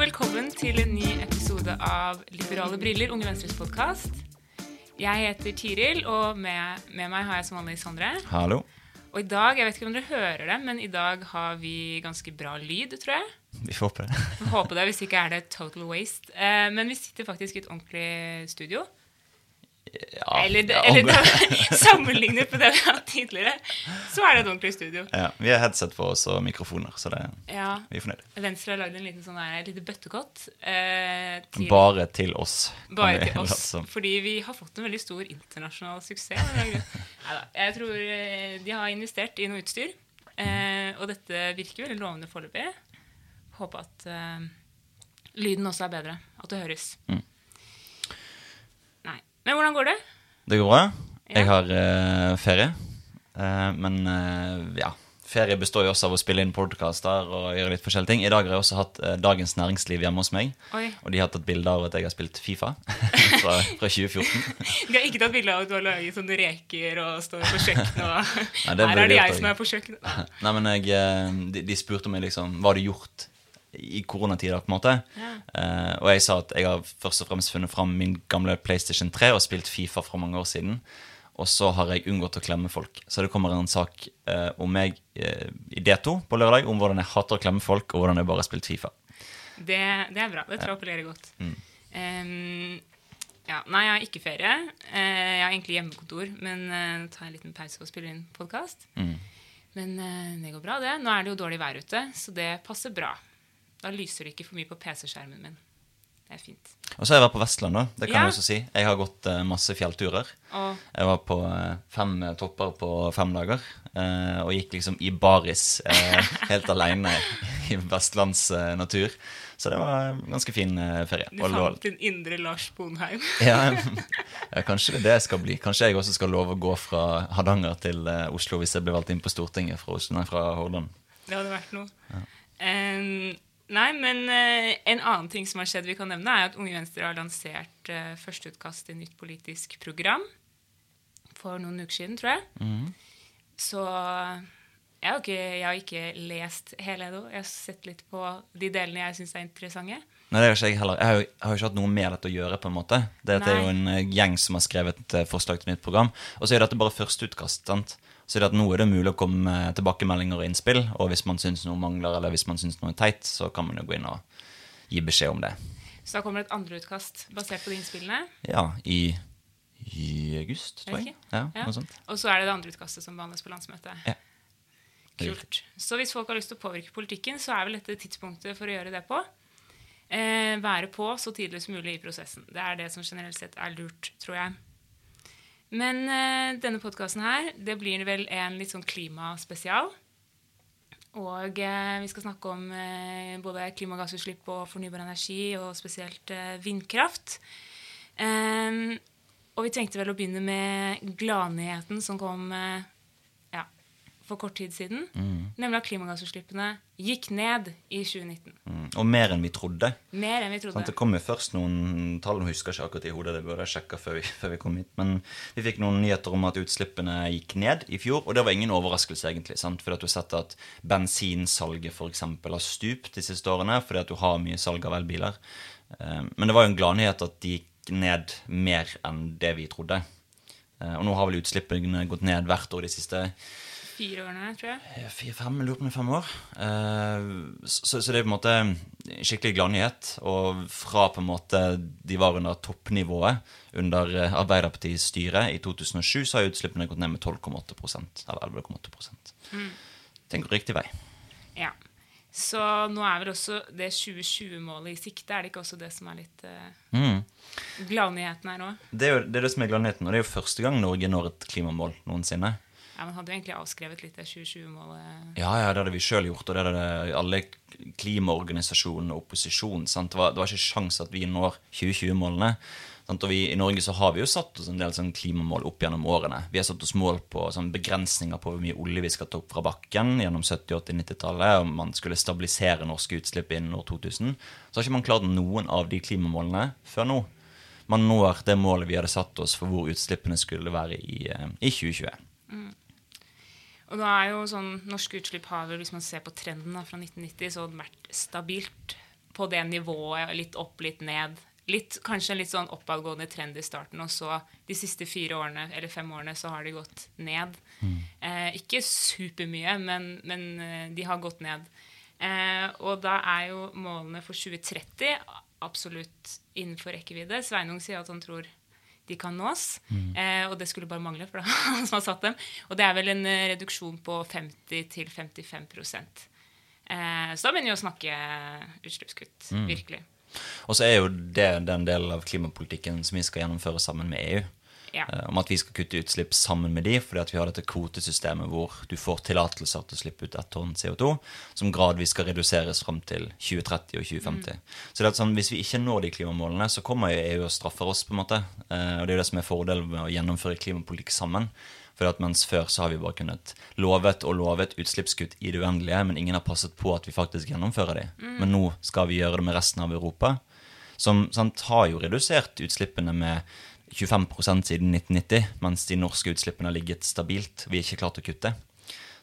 [0.00, 4.14] velkommen til en ny episode av Liberale briller, Unge Venstres podkast.
[4.96, 8.08] Jeg heter Tiril, og med, med meg har jeg som vanlig Sondre.
[8.30, 8.62] Hallo.
[9.12, 12.00] Og i dag, jeg vet ikke om dere hører det, men i dag har vi
[12.00, 13.28] ganske bra lyd, tror jeg.
[13.66, 14.24] Vi får håpe det.
[14.38, 16.32] Vi håper det, Hvis ikke er det total waste.
[16.32, 18.86] Eh, men vi sitter faktisk i et ordentlig studio.
[19.90, 21.20] Ja, Eller, ja, eller da,
[21.80, 23.52] sammenlignet med det vi har hatt tidligere,
[24.12, 25.02] så er det et ordentlig studio.
[25.12, 28.26] ja, vi har headset på oss og mikrofoner, så det, Ja, vi er fornøyde.
[28.44, 30.44] Venstre har lagd en liten sånn der, lite bøttekott.
[30.62, 32.54] Eh, til, Bare til oss.
[32.94, 33.64] bare til oss.
[33.90, 36.52] Fordi vi har fått en veldig stor internasjonal suksess.
[36.60, 36.84] Neida,
[37.56, 39.90] jeg tror eh, de har investert i noe utstyr.
[40.40, 42.68] Eh, og dette virker veldig lovende foreløpig.
[43.58, 44.46] Håper at eh,
[45.42, 46.14] lyden også er bedre.
[46.40, 46.92] At det høres.
[47.10, 47.20] Mm.
[49.46, 49.98] Men hvordan går det?
[50.50, 50.80] Det går bra.
[51.30, 52.72] Jeg har uh, ferie.
[53.38, 54.90] Uh, men uh, ja,
[55.24, 58.24] ferie består jo også av å spille inn podkaster og gjøre litt forskjellige ting.
[58.26, 60.52] I dag har jeg også hatt Dagens Næringsliv hjemme hos meg.
[60.76, 60.90] Oi.
[61.06, 62.74] Og de har tatt bilde av at jeg har spilt Fifa
[63.42, 64.28] fra, fra 2014.
[64.90, 67.64] De har ikke tatt bilde av at du har laget sånne reker og står på
[67.68, 68.34] kjøkkenet og
[68.76, 70.32] Nei, Her er det jeg som er på kjøkkenet.
[70.42, 71.04] Nei, men jeg,
[71.54, 73.29] de, de spurte meg liksom Hva har du gjort
[73.72, 74.96] i koronatider, på en måte.
[75.16, 75.30] Ja.
[75.54, 79.10] Uh, og jeg sa at jeg har først og fremst funnet fram min gamle PlayStation
[79.14, 80.80] 3 og spilt Fifa for mange år siden.
[81.40, 83.00] Og så har jeg unngått å klemme folk.
[83.08, 87.00] Så det kommer en sak uh, om meg uh, i D2 på lørdag om hvordan
[87.00, 88.92] jeg hater å klemme folk, og hvordan jeg bare har spilt Fifa.
[89.56, 89.80] Det,
[90.14, 90.46] det er bra.
[90.48, 91.32] Det tror jeg appellerer godt.
[91.40, 91.56] Mm.
[91.90, 92.78] Um,
[93.48, 94.52] ja, nei, jeg har ikke ferie.
[94.86, 98.86] Jeg har egentlig hjemmekontor, men nå tar jeg en liten pause og spiller inn podkast.
[98.94, 99.16] Mm.
[99.74, 99.96] Men
[100.38, 100.92] det går bra, det.
[101.02, 103.10] Nå er det jo dårlig vær ute, så det passer bra.
[103.80, 105.58] Da lyser det ikke for mye på PC-skjermen min.
[106.30, 106.68] Det er fint.
[106.94, 107.82] Og så har jeg vært på Vestland, da.
[107.98, 108.20] Det kan Ja.
[108.22, 108.56] jeg også si.
[108.74, 110.28] Jeg har gått uh, masse fjellturer.
[110.54, 113.58] Og Jeg var på eh, fem topper på fem dager.
[113.96, 116.20] Uh, og gikk liksom i baris uh,
[116.52, 117.16] helt aleine
[117.70, 119.10] i vestlands natur.
[119.56, 120.70] Så det var en ganske fin
[121.10, 121.26] ferie.
[121.32, 121.80] du fant lov...
[121.82, 123.20] din indre Lars Bonheim.
[123.42, 125.58] ja, ja, kanskje det er det jeg skal bli.
[125.58, 129.10] Kanskje jeg også skal love å gå fra Hardanger til Oslo hvis jeg blir valgt
[129.10, 130.88] inn på Stortinget fra, Oslo, nei, fra Hordaland.
[131.26, 132.22] Det hadde vært noe.
[132.60, 133.36] Em,
[133.72, 136.74] nei, men uh, en annen ting som har skjedd vi kan nevne, er at Unge
[136.74, 140.24] Venstre har lansert uh, førsteutkast til nytt politisk program
[141.40, 142.42] for noen uker siden, tror jeg.
[143.60, 143.84] Så
[145.00, 147.20] jeg har, ikke, jeg har ikke lest hele det.
[147.32, 148.20] Jeg har sett litt på
[148.60, 149.96] de delene jeg syns er interessante.
[150.30, 150.98] Nei, det har ikke jeg heller.
[151.00, 152.58] Jeg har, jo, jeg har jo ikke hatt noe med dette å gjøre.
[152.60, 152.98] på en måte.
[153.26, 156.12] Dette er jo en eh, gjeng som har skrevet et eh, forslag til nytt program.
[156.38, 157.64] Og så er dette bare førsteutkast.
[157.66, 157.96] sant?
[158.30, 160.84] Så det at nå er det mulig å komme med tilbakemeldinger og innspill.
[161.02, 163.66] Og hvis man syns noe mangler, eller hvis man syns noe er teit, så kan
[163.66, 164.20] man jo gå inn og
[164.90, 165.50] gi beskjed om det.
[166.04, 168.20] Så da kommer det et andreutkast basert på de innspillene.
[168.46, 169.00] Ja, i,
[169.98, 170.06] i
[170.44, 171.16] august, tror jeg.
[171.34, 171.66] Ja, Ja.
[171.66, 174.06] Og så er det det andre utkastet som behandles på landsmøtet.
[174.06, 174.14] Ja.
[175.20, 175.60] Kult.
[175.76, 178.70] Så hvis folk har lyst til å påvirke politikken, så er vel dette tidspunktet for
[178.70, 179.18] å gjøre det på.
[180.10, 182.46] Eh, være på så tidlig som mulig i prosessen.
[182.50, 184.54] Det er det som generelt sett er lurt, tror jeg.
[185.70, 189.92] Men uh, denne podkasten her, det blir vel en litt sånn klimaspesial.
[191.18, 196.54] Og eh, vi skal snakke om eh, både klimagassutslipp og fornybar energi, og spesielt eh,
[196.62, 197.40] vindkraft.
[198.22, 198.94] Em,
[199.58, 202.86] og vi tenkte vel å begynne med gladnyheten som kom eh,
[204.30, 205.08] for kort tid siden.
[205.58, 206.68] Nemlig at klimagassutslippene
[207.00, 208.54] gikk ned i 2019.
[208.68, 208.86] Mm.
[209.00, 209.90] Og mer enn vi trodde.
[210.12, 210.76] Mer enn vi trodde.
[210.78, 213.44] Sånn, det kom jo først noen tall, nå husker jeg ikke akkurat i hodet, det
[213.46, 214.90] burde jeg sjekka før, vi- før vi kom hit.
[215.00, 215.14] Men
[215.56, 218.70] vi fikk noen nyheter om at utslippene gikk ned i fjor, og det var ingen
[218.76, 219.58] overraskelse, egentlig.
[219.58, 219.80] sant?
[219.82, 220.56] Fordi at du har sett at
[221.10, 222.20] bensinsalget f.eks.
[222.20, 225.36] har stupt de siste årene fordi at du har mye salg av elbiler.
[225.98, 227.66] Eh, Men det var jo en gladnyhet at de gikk
[227.96, 230.02] ned mer enn det vi trodde.
[230.80, 233.32] Eh, Og nå har vel utslippene gått ned hvert år de siste
[234.00, 235.08] Fire årene, tror jeg.
[235.12, 236.28] Fire-fem, lurer på om det er fem år.
[236.64, 237.26] Eh,
[237.68, 238.54] så, så det er på en måte
[239.28, 240.12] skikkelig gladnyhet.
[240.24, 243.42] Og fra på en måte de var under toppnivået
[243.76, 247.76] under eh, Arbeiderpartiets styre i 2007, så har utslippene gått ned med 12,8
[248.32, 249.68] eller 11,8
[250.32, 250.86] Det går riktig vei.
[251.60, 251.74] Ja.
[252.32, 252.62] Så
[252.94, 255.34] nå er vel også det 2020-målet i sikte.
[255.34, 257.20] Er det ikke også det som er litt uh, Mm.
[257.90, 258.88] gladnyheten her òg?
[258.90, 260.80] Det er jo det, er det som er gladnyheten, og det er jo første gang
[260.80, 262.54] Norge når et klimamål noensinne.
[263.00, 265.36] Ja, Man hadde jo egentlig avskrevet litt det 2020-målet.
[265.40, 267.38] Ja, ja, det hadde vi sjøl gjort, og det hadde alle
[267.96, 269.86] klimaorganisasjonene og opposisjonen.
[269.88, 272.50] Det, var, det var ikke sjans at vi når 2020-målene.
[273.10, 275.80] Og vi, I Norge så har vi jo satt oss en del sånn klimamål opp
[275.80, 276.42] gjennom årene.
[276.52, 279.40] Vi har satt oss mål på sånn begrensninger på hvor mye olje vi skal ta
[279.40, 281.64] opp fra bakken gjennom 70-, 80-, 90-tallet.
[281.64, 284.36] Om man skulle stabilisere norske utslipp innen år 2000.
[284.36, 287.18] Så har ikke man klart noen av de klimamålene før nå.
[287.90, 291.48] Man når det målet vi hadde satt oss for hvor utslippene skulle være i, eh,
[291.64, 292.28] i 2020.
[293.90, 296.84] Og da er jo sånn Norske utslipp har vel, hvis man ser på trenden da,
[296.86, 298.96] fra 1990, så har det vært stabilt
[299.34, 301.38] på det nivået, litt opp, litt ned.
[301.70, 305.68] Litt, kanskje en litt sånn oppadgående trend i starten, og så de siste fire årene
[305.68, 307.54] eller fem årene så har de gått ned.
[308.26, 311.66] Eh, ikke supermye, men, men eh, de har gått ned.
[312.20, 315.14] Eh, og da er jo målene for 2030
[315.64, 317.42] absolutt innenfor rekkevidde.
[317.46, 318.48] Sveinung sier at han tror
[319.10, 319.80] de kan nås.
[319.90, 322.38] Eh, og det skulle bare mangle, for det er han som har satt dem.
[322.68, 327.82] Og det er vel en eh, reduksjon på 50-55 eh, Så da begynner vi å
[327.82, 328.22] snakke
[328.86, 329.52] utslippskutt.
[329.68, 330.02] Virkelig.
[330.70, 334.22] Og så er jo det den delen av klimapolitikken som vi skal gjennomføre sammen med
[334.22, 334.42] EU.
[334.92, 335.04] Ja.
[335.12, 337.62] Eh, Om at vi skal kutte utslipp sammen med de, fordi at vi har dette
[337.62, 341.12] kvotesystemet hvor du får tillatelser til å slippe ut ett tonn CO2,
[341.54, 344.58] som gradvis skal reduseres fram til 2030 og 2050.
[344.92, 347.50] Så det er sånn, hvis vi ikke når de klimamålene, så kommer jo EU og
[347.54, 348.04] straffer oss.
[348.04, 348.42] på en måte.
[348.70, 351.48] Eh, Og det er jo det som er fordelen med å gjennomføre klimapolitikk sammen.
[351.94, 355.60] For at mens Før så har vi bare kunnet lovet og lovet utslippskutt i det
[355.60, 358.06] uendelige, men ingen har passet på at vi faktisk gjennomfører de.
[358.40, 360.38] Men nå skal vi gjøre det med resten av Europa
[360.96, 363.42] som sant, har jo redusert utslippene med
[363.90, 367.66] 25% siden 1990, mens de norske utslippene har ligget stabilt.
[367.68, 368.54] Vi har ikke klart å kutte.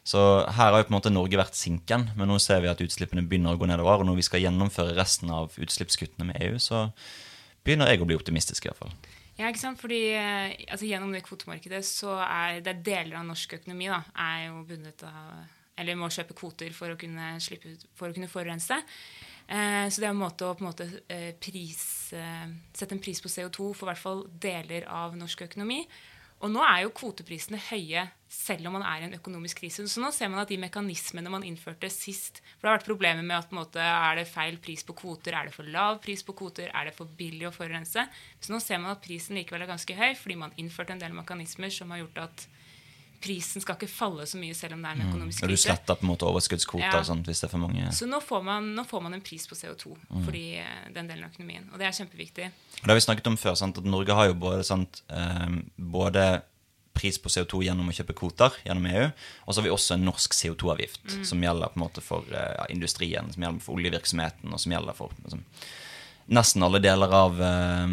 [0.07, 0.19] Så
[0.55, 3.25] her har jo på en måte Norge vært sinken, men nå ser vi at utslippene
[3.27, 3.99] begynner å gå nedover.
[3.99, 6.85] Og når vi skal gjennomføre resten av utslippskuttene med EU, så
[7.67, 8.65] begynner jeg å bli optimistisk.
[8.65, 8.93] i hvert fall.
[9.37, 9.81] Ja, ikke sant?
[9.81, 14.47] Fordi eh, altså, Gjennom det kvotemarkedet så er det deler av norsk økonomi da, er
[14.47, 15.43] jo bundet av
[15.77, 18.79] Eller må kjøpe kvoter for å kunne, slippe for å kunne forurense.
[19.47, 23.23] Eh, så det er en måte å på en måte eh, pris, sette en pris
[23.23, 25.81] på CO2 for i hvert fall deler av norsk økonomi.
[26.37, 29.85] Og nå er jo kvoteprisene høye selv om man er i en økonomisk krise.
[29.89, 33.25] Så nå ser man at de mekanismene man innførte sist For det har vært problemer
[33.25, 36.35] med at måte, er det feil pris på kvoter, er det for lav pris på
[36.37, 38.05] kvoter, er det for billig å forurense?
[38.43, 41.17] Så nå ser man at prisen likevel er ganske høy fordi man innførte en del
[41.17, 42.45] mekanismer som har gjort at
[43.21, 45.45] prisen skal ikke falle så mye selv om det er en økonomisk krise.
[45.47, 47.03] Og du sletter på en måte overskuddskvoter Ja.
[47.03, 47.91] sånt, hvis det er for mange.
[47.93, 51.23] Så nå får, man, nå får man en pris på CO2 fordi eh, den delen
[51.25, 51.65] av økonomien.
[51.73, 52.45] Og det er kjempeviktig.
[52.51, 53.77] Og Det har vi snakket om før, sant?
[53.77, 55.47] at Norge har jo både, sant, eh,
[55.77, 56.27] både
[56.97, 59.03] pris på CO2 gjennom å kjøpe kvoter gjennom EU,
[59.45, 62.65] og så har vi også en norsk CO2-avgift som gjelder på en måte for eh,
[62.73, 65.43] industrien, som gjelder for oljevirksomheten, og som gjelder for liksom,
[66.27, 67.87] nesten alle deler av, eh,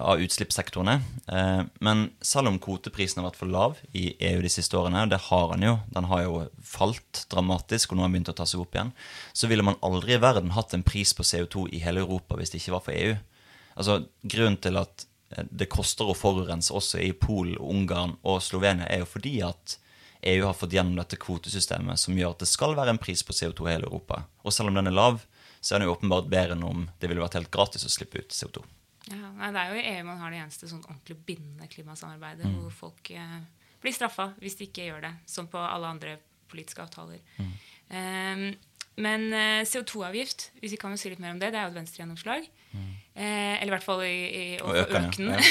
[0.00, 1.00] av utslippssektorene.
[1.28, 5.12] Eh, men selv om kvoteprisen har vært for lav i EU de siste årene, og
[5.12, 8.38] det har den jo, den har jo falt dramatisk, og nå har den begynt å
[8.40, 8.92] ta seg opp igjen,
[9.32, 12.50] så ville man aldri i verden hatt en pris på CO2 i hele Europa hvis
[12.50, 13.16] det ikke var for EU.
[13.78, 18.90] Altså, Grunnen til at eh, det koster å forurense også i Polen, Ungarn og Slovenia,
[18.90, 19.78] er jo fordi at
[20.26, 23.36] EU har fått gjennom dette kvotesystemet som gjør at det skal være en pris på
[23.36, 24.24] CO2 i hele Europa.
[24.42, 25.20] Og selv om den er lav,
[25.68, 28.22] så er den jo åpenbart bedre enn om det ville vært helt gratis å slippe
[28.22, 28.62] ut CO2.
[29.12, 32.48] Ja, nei, det er jo i EU man har det eneste sånn ordentlig bindende klimasamarbeidet,
[32.56, 33.34] hvor folk eh,
[33.84, 36.14] blir straffa hvis de ikke gjør det, som på alle andre
[36.48, 37.20] politiske avtaler.
[37.92, 38.48] Eh,
[39.04, 41.74] men eh, CO2-avgift, hvis vi kan jo si litt mer om det, det er jo
[41.74, 42.48] et venstregjennomslag.
[43.18, 45.40] Eh, eller i hvert fall i, i, å øker den, ja.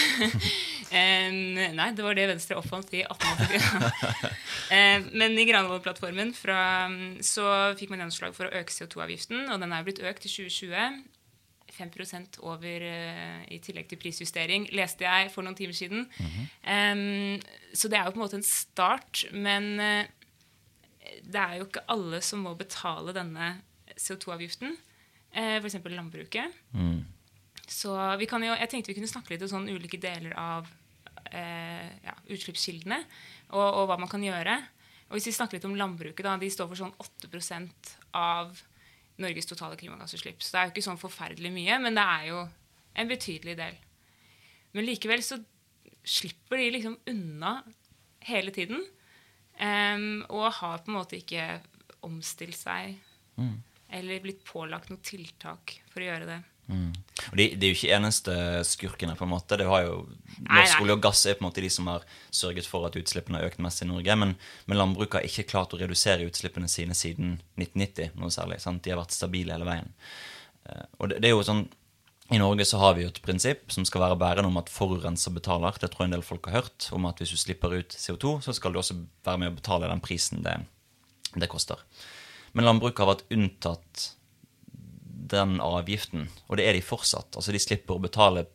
[0.87, 1.33] Eh,
[1.75, 4.35] nei, det var det Venstre oppfant i 1884.
[4.67, 6.33] Eh, men i Granavolden-plattformen
[7.23, 7.45] så
[7.79, 11.05] fikk man gjennomslag for å øke CO2-avgiften, og den er blitt økt til 2020.
[11.77, 16.07] 5% over eh, i tillegg til prisjustering, leste jeg for noen timer siden.
[16.67, 17.37] Em,
[17.71, 20.09] så det er jo på en måte en start, men eh,
[21.23, 23.53] det er jo ikke alle som må betale denne
[23.95, 24.75] CO2-avgiften.
[25.33, 25.77] Eh, F.eks.
[25.91, 26.53] landbruket.
[26.73, 27.05] Mm.
[27.67, 30.69] Så vi kan jo, jeg tenkte vi kunne snakke litt om sånn ulike deler av
[31.31, 33.01] eh, ja, utslippskildene
[33.51, 34.55] og, og hva man kan gjøre.
[35.07, 38.55] Og hvis vi snakker litt om landbruket, da, de står for sånn 8% av
[39.21, 40.41] Norges totale klimagassutslipp.
[40.43, 42.41] Så det er jo ikke sånn forferdelig mye, men det er jo
[42.97, 43.77] en betydelig del.
[44.75, 45.39] Men likevel så
[46.07, 47.59] slipper de liksom unna
[48.27, 48.83] hele tiden.
[49.57, 51.57] Um, og har på en måte ikke
[52.05, 52.97] omstilt seg
[53.37, 53.59] Mm.
[53.89, 56.41] Eller blitt pålagt noe tiltak for å gjøre det.
[56.67, 56.91] Mm.
[57.31, 58.33] Og de, de er jo ikke eneste
[58.67, 59.15] skurkene.
[59.15, 59.93] på en måte Det har jo
[60.43, 62.03] Norsk olje og gass er på en måte de som har
[62.35, 64.17] sørget for at utslippene har økt mest i Norge.
[64.19, 64.35] Men,
[64.67, 68.17] men landbruket har ikke klart å redusere utslippene sine siden 1990.
[68.19, 68.83] noe særlig, sant?
[68.83, 69.93] De har vært stabile hele veien.
[70.67, 71.63] Eh, Og det, det er jo sånn
[72.35, 75.31] I Norge så har vi jo et prinsipp som skal være bærende om at forurenser
[75.31, 75.79] betaler.
[75.79, 76.91] Det tror jeg en del folk har hørt.
[76.91, 79.87] Om at hvis du slipper ut CO2, så skal du også være med å betale
[79.87, 80.59] den prisen det,
[81.39, 81.79] det koster.
[82.57, 84.07] Men landbruket har vært unntatt
[85.29, 87.35] den avgiften, og det er de fortsatt.
[87.37, 88.47] Altså De slipper å betale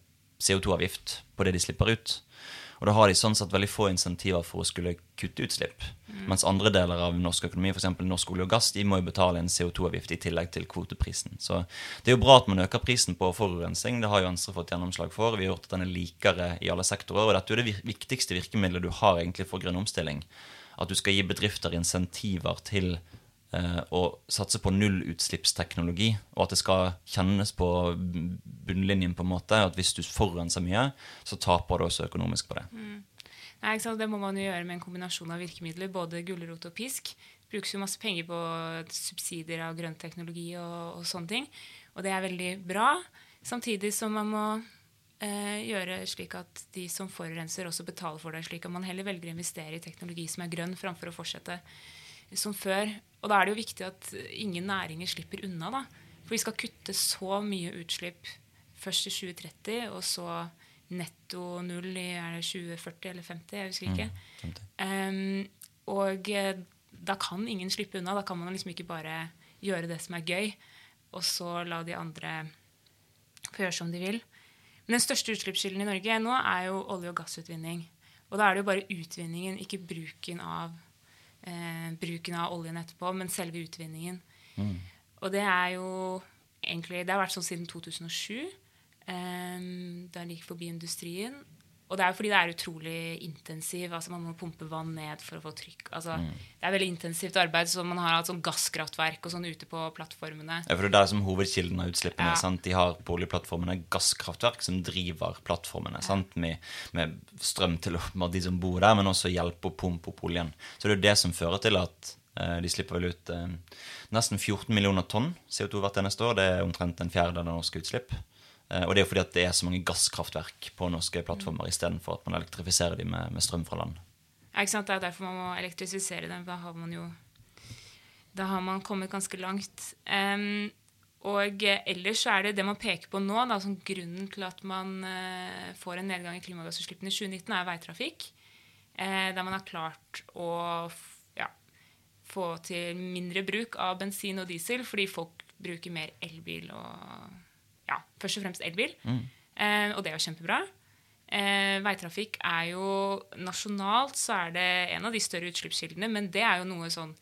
[0.42, 2.18] CO2-avgift på det de slipper ut.
[2.82, 5.84] Og da har de sånn sett veldig få insentiver for å skulle kutte utslipp.
[6.26, 7.86] Mens andre deler av norsk økonomi, f.eks.
[8.02, 11.38] norsk olje og gass, de må jo betale en CO2-avgift i tillegg til kvoteprisen.
[11.38, 11.60] Så
[12.02, 14.02] det er jo bra at man øker prisen på forurensning.
[14.02, 15.38] Det har jo Venstre fått gjennomslag for.
[15.38, 17.30] Vi har gjort at den er likere i alle sektorer.
[17.30, 20.24] Og dette er jo det viktigste virkemidlet du har egentlig for grønn omstilling.
[20.74, 22.96] At du skal gi bedrifter insentiver til
[23.52, 29.76] å satse på nullutslippsteknologi, og at det skal kjennes på bunnlinjen, på en måte, at
[29.76, 30.86] hvis du forurenser mye,
[31.28, 32.64] så taper du også økonomisk på det.
[33.62, 34.00] Nei, ikke sant?
[34.00, 37.12] Det må man jo gjøre med en kombinasjon av virkemidler, både gulrot og pisk.
[37.14, 38.38] Det brukes jo masse penger på
[38.90, 41.50] subsidier av grønn teknologi og, og sånne ting.
[41.92, 42.94] Og det er veldig bra.
[43.44, 44.46] Samtidig som man må
[45.22, 48.42] eh, gjøre slik at de som forurenser, også betaler for det.
[48.48, 51.60] Slik at man heller velger å investere i teknologi som er grønn, framfor å fortsette
[52.32, 52.90] som før.
[53.22, 55.70] Og da er det jo viktig at ingen næringer slipper unna.
[55.70, 55.82] da.
[56.24, 58.30] For vi skal kutte så mye utslipp
[58.82, 60.42] først i 2030, og så
[60.92, 64.10] netto null i er 2040 eller 50, jeg husker ikke.
[64.42, 65.46] Mm, Um,
[65.92, 66.56] og eh,
[66.90, 68.16] da kan ingen slippe unna.
[68.18, 69.28] Da kan man liksom ikke bare
[69.62, 70.52] gjøre det som er gøy,
[71.14, 72.32] og så la de andre
[73.52, 74.18] få gjøre som de vil.
[74.86, 77.84] Men den største utslippskilden i Norge nå er jo olje- og gassutvinning.
[78.30, 80.72] Og da er det jo bare utvinningen, ikke bruken av,
[81.46, 84.20] eh, bruken av oljen etterpå, men selve utvinningen.
[84.56, 84.76] Mm.
[85.22, 85.88] Og det er jo
[86.62, 88.46] egentlig Det har vært sånn siden 2007.
[89.06, 89.58] Eh,
[90.12, 91.40] da den gikk forbi industrien.
[91.92, 93.92] Og det er jo fordi det er utrolig intensiv.
[93.92, 95.90] altså Man må pumpe vann ned for å få trykk.
[95.92, 97.68] altså Det er veldig intensivt arbeid.
[97.68, 100.62] så Man har hatt sånn gasskraftverk og sånn ute på plattformene.
[100.64, 102.32] Ja, for det er der som hovedkilden av utslippene.
[102.32, 102.40] Ja.
[102.40, 102.62] sant?
[102.64, 106.32] De har på oljeplattformene gasskraftverk som driver plattformene sant?
[106.40, 106.64] Med,
[106.96, 110.54] med strøm til de som bor der, men også hjelp å pumpe opp oljen.
[110.78, 113.78] Så det er jo det som fører til at eh, de slipper vel ut eh,
[114.16, 116.40] nesten 14 millioner tonn CO2 hvert eneste år.
[116.40, 118.16] Det er omtrent en fjerdedel av norske utslipp.
[118.72, 121.68] Eh, og det er jo fordi at det er så mange gasskraftverk på norske plattformer
[121.68, 123.98] istedenfor at man elektrifiserer dem med, med strøm fra land.
[124.52, 124.88] Ja, ikke sant?
[124.88, 126.46] Det er derfor man må elektrifisere dem.
[126.48, 127.08] Da har man jo
[128.32, 129.92] da har man kommet ganske langt.
[130.08, 130.70] Um,
[131.28, 135.02] og ellers er det det man peker på nå, da, som grunnen til at man
[135.04, 138.30] uh, får en nedgang i klimagassutslippene i 2019, er veitrafikk.
[138.96, 140.48] Uh, der man har klart å
[141.36, 141.50] ja,
[142.32, 147.51] få til mindre bruk av bensin og diesel fordi folk bruker mer elbil og
[147.88, 148.94] ja, først og fremst elbil.
[149.06, 150.60] Eh, og det er jo kjempebra.
[151.32, 152.86] Eh, veitrafikk er jo
[153.40, 157.14] Nasjonalt så er det en av de større utslippskildene, men det er jo noe sånn